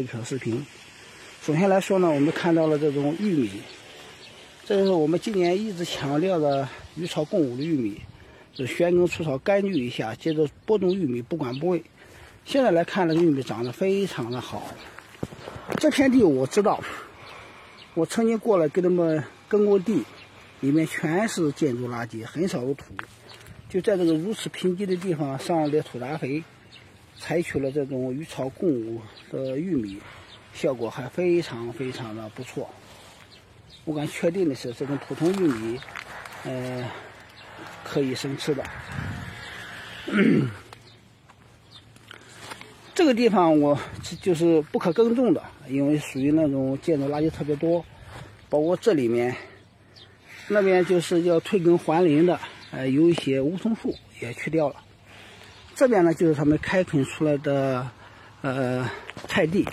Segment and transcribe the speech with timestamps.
[0.00, 0.64] 一条视频。
[1.42, 3.50] 首先来说呢，我们看到了这种玉米，
[4.64, 8.00] 这是我们今年一直强调的与草共舞的玉米，
[8.54, 11.82] 是旋耕除草，干预一下，接着播种玉米，不管不问。
[12.44, 14.72] 现在来看，这个玉米长得非常的好。
[15.78, 16.80] 这片地我知道，
[17.94, 20.04] 我曾经过来给他们耕过地，
[20.60, 22.84] 里面全是建筑垃圾，很少有土。
[23.68, 26.44] 就在这个如此贫瘠的地方上了点土杂肥。
[27.18, 29.98] 采取了这种鱼草共舞的玉米，
[30.54, 32.70] 效果还非常非常的不错。
[33.84, 35.80] 我敢确定的是，这种普通玉米，
[36.44, 36.88] 呃，
[37.84, 38.64] 可以生吃的。
[42.94, 43.78] 这个地方我
[44.20, 47.84] 就是不可耕种的，因为属于那种建筑垃圾特别多，
[48.48, 49.34] 包括这里面，
[50.48, 52.38] 那边就是要退耕还林的，
[52.70, 54.76] 呃，有一些梧桐树也去掉了。
[55.78, 57.88] 这边呢，就是他们开垦出来的，
[58.42, 58.90] 呃，
[59.28, 59.64] 菜地。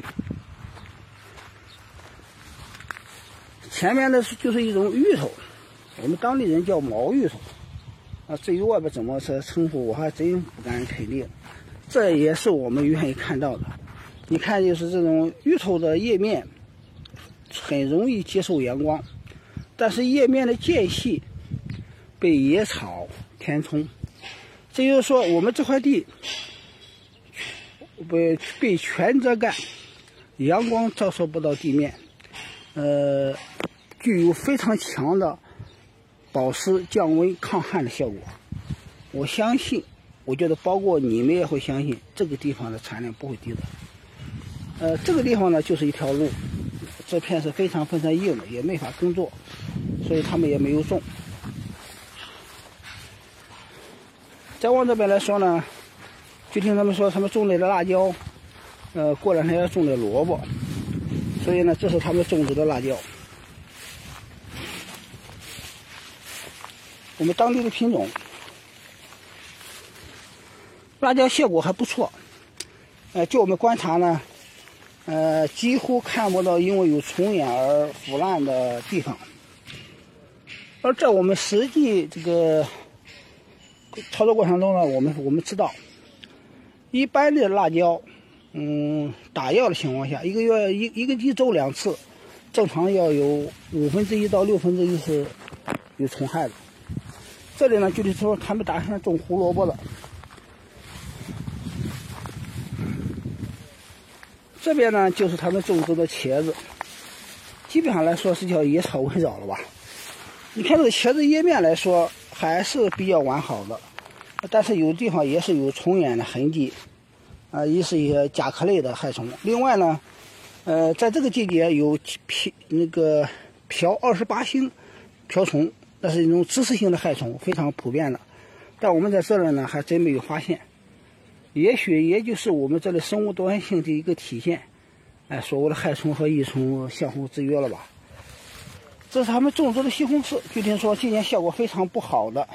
[3.71, 5.31] 前面的是就是一种芋头，
[6.03, 7.39] 我们当地人叫毛芋头。
[8.27, 11.27] 啊，至于外边怎么称称呼，我还真不敢肯定。
[11.89, 13.63] 这也是我们愿意看到的。
[14.27, 16.47] 你看，就是这种芋头的叶面，
[17.63, 19.03] 很容易接受阳光，
[19.75, 21.23] 但是叶面的间隙
[22.19, 23.07] 被野草
[23.39, 23.87] 填充。
[24.75, 26.05] 这就是说，我们这块地
[28.09, 29.55] 被被全遮盖，
[30.35, 31.93] 阳光照射不到地面，
[32.73, 33.33] 呃，
[34.01, 35.39] 具有非常强的
[36.33, 38.19] 保湿、降温、抗旱的效果。
[39.13, 39.85] 我相信，
[40.25, 43.59] 我觉得包括你们也会相信，这个地方的产量不会低的。
[44.81, 46.29] 呃，这个地方呢，就是一条路，
[47.07, 49.31] 这片是非常非常硬的，也没法耕作，
[50.05, 51.01] 所以他们也没有种。
[54.65, 55.63] 再往这边来说呢，
[56.51, 58.11] 就听他们说他们种的辣椒，
[58.95, 60.41] 呃，过两天要种的萝卜，
[61.43, 62.97] 所以呢，这是他们种植的辣椒。
[67.19, 68.09] 我们当地的品种，
[70.99, 72.11] 辣椒效果还不错，
[73.13, 74.19] 呃，就我们观察呢，
[75.05, 79.15] 呃，几乎看不到因为有虫眼而腐烂的地方，
[80.81, 82.65] 而在我们实际这个。
[84.11, 85.71] 操作过程中呢，我们我们知道，
[86.91, 88.01] 一般的辣椒，
[88.53, 91.97] 嗯，打药的情况下，一个月一一个一周两次，
[92.51, 95.25] 正常要有五分之一到六分之一是
[95.97, 96.53] 有虫害的。
[97.57, 99.77] 这里呢，就是说他们打算种胡萝卜的，
[104.61, 106.53] 这边呢就是他们种植的茄子，
[107.67, 109.59] 基本上来说是叫野草围绕了吧？
[110.53, 112.11] 你看这个茄子叶面来说。
[112.37, 113.79] 还是比较完好的，
[114.51, 116.73] 但是有地方也是有虫眼的痕迹，
[117.49, 119.25] 啊，一是一些甲壳类的害虫。
[119.41, 120.01] 另外呢，
[120.65, 121.97] 呃，在这个季节有
[122.27, 123.25] 瓢那个
[123.69, 124.69] 瓢二十八星
[125.27, 128.19] 瓢虫，那是一种植食性的害虫，非常普遍的。
[128.81, 130.59] 但我们在这儿呢，还真没有发现。
[131.53, 134.63] 也许也就是我们这里生物多样性的一个体现，
[135.29, 137.87] 哎，所谓的害虫和益虫相互制约了吧？
[139.15, 142.45] 这是他们种植的西红柿，据听说今年效果非常不好的，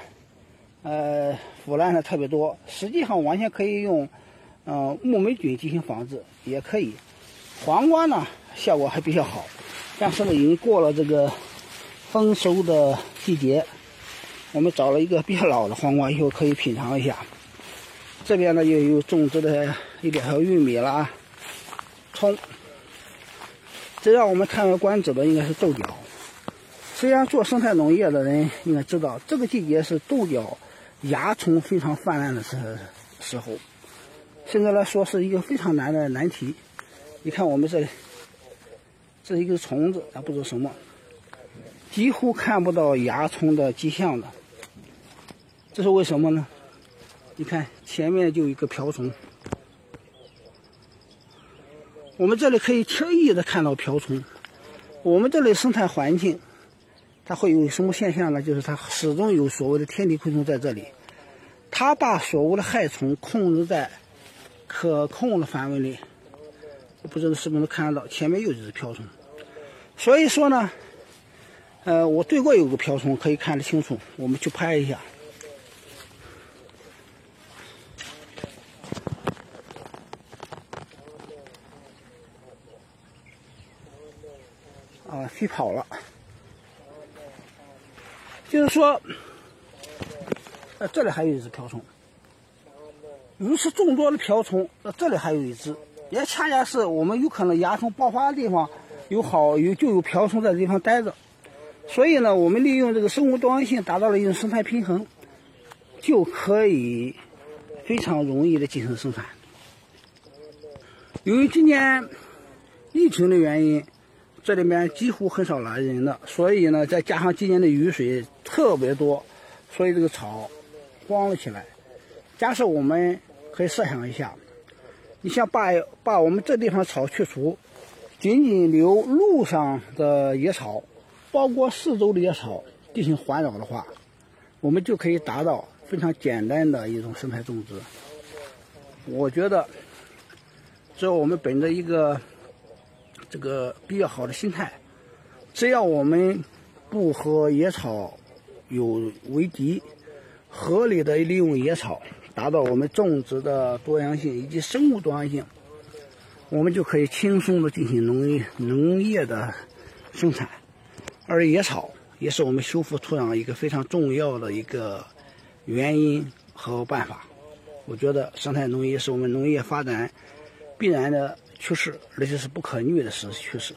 [0.82, 1.34] 呃，
[1.64, 2.54] 腐烂的特别多。
[2.68, 4.06] 实际上完全可以用，
[4.66, 6.92] 呃，木霉菌进行防治，也可以。
[7.64, 9.46] 黄瓜呢，效果还比较好，
[9.98, 11.32] 但是呢，已经过了这个
[12.10, 13.64] 丰收的季节。
[14.52, 17.16] 我们找了一个比较老的黄瓜，以后可以品尝一下。
[18.26, 21.10] 这边呢，又有种植的一两条玉米啦，
[22.12, 22.36] 葱。
[24.02, 25.96] 这让我们叹为观止的应该是豆角。
[27.00, 30.58] 实际上，做生态农业的人应该知道，这个季节是豆角
[31.00, 32.78] 蚜虫非常泛滥的时
[33.18, 33.54] 时候。
[34.44, 36.54] 现在来说是一个非常难的难题。
[37.22, 37.86] 你看我们这里，
[39.24, 40.70] 这是一个虫子，咱不知道什么，
[41.90, 44.26] 几乎看不到蚜虫的迹象的。
[45.72, 46.46] 这是为什么呢？
[47.36, 49.10] 你看前面就有一个瓢虫，
[52.18, 54.22] 我们这里可以轻易的看到瓢虫。
[55.02, 56.38] 我们这里生态环境。
[57.24, 58.42] 它会有什么现象呢？
[58.42, 60.86] 就是它始终有所谓的天敌昆虫在这里，
[61.70, 63.90] 它把所谓的害虫控制在
[64.66, 65.98] 可控的范围内。
[67.10, 68.06] 不知道是不是能看得到？
[68.08, 69.06] 前面又一只瓢虫。
[69.96, 70.70] 所以说呢，
[71.84, 73.98] 呃，我对过有个瓢虫，可以看得清楚。
[74.16, 74.98] 我们去拍一下。
[85.08, 85.86] 啊，飞跑了。
[88.50, 89.00] 就是说，
[90.78, 91.80] 呃，这里还有一只瓢虫，
[93.38, 95.76] 如此众多的瓢虫，那这里还有一只，
[96.10, 98.68] 也恰恰是我们有可能蚜虫爆发的地方
[99.08, 101.14] 有好有就有瓢虫在这地方待着，
[101.86, 105.06] 所以呢，我们利用这个生物多样性达到了一种生态平衡，
[106.00, 107.14] 就可以
[107.84, 109.26] 非常容易的进行生产。
[111.22, 112.08] 由于今年
[112.90, 113.84] 疫情的原因，
[114.42, 119.24] 这里面几乎很少来人了，所以呢，再加上今年的雨水特别多，
[119.70, 120.50] 所以这个草
[121.06, 121.66] 荒了起来。
[122.38, 123.20] 假设我们
[123.52, 124.34] 可以设想一下。
[125.22, 125.68] 你像把
[126.02, 127.58] 把我们这地方草去除，
[128.18, 130.82] 仅仅留路上的野草，
[131.30, 132.64] 包括四周的野草
[132.94, 133.86] 进行环绕的话，
[134.60, 137.74] 我们就可以达到非常简单的一种生态种植。
[139.04, 139.68] 我觉得，
[140.96, 142.18] 只要我们本着一个
[143.30, 144.72] 这个比较好的心态，
[145.54, 146.44] 只要我们
[146.90, 148.18] 不和野草
[148.68, 149.82] 有为敌，
[150.48, 152.02] 合理的利用野草。
[152.32, 155.44] 达到我们种植的多样性以及生物多样性，
[156.48, 159.52] 我们就可以轻松的进行农业农业的
[160.12, 160.48] 生产。
[161.26, 165.04] 而野草也是我们修复土壤一个非常重要的一个
[165.66, 167.26] 原因和办法。
[167.84, 170.10] 我觉得生态农业是我们农业发展
[170.78, 173.74] 必然的趋势，而且是不可逆的趋势。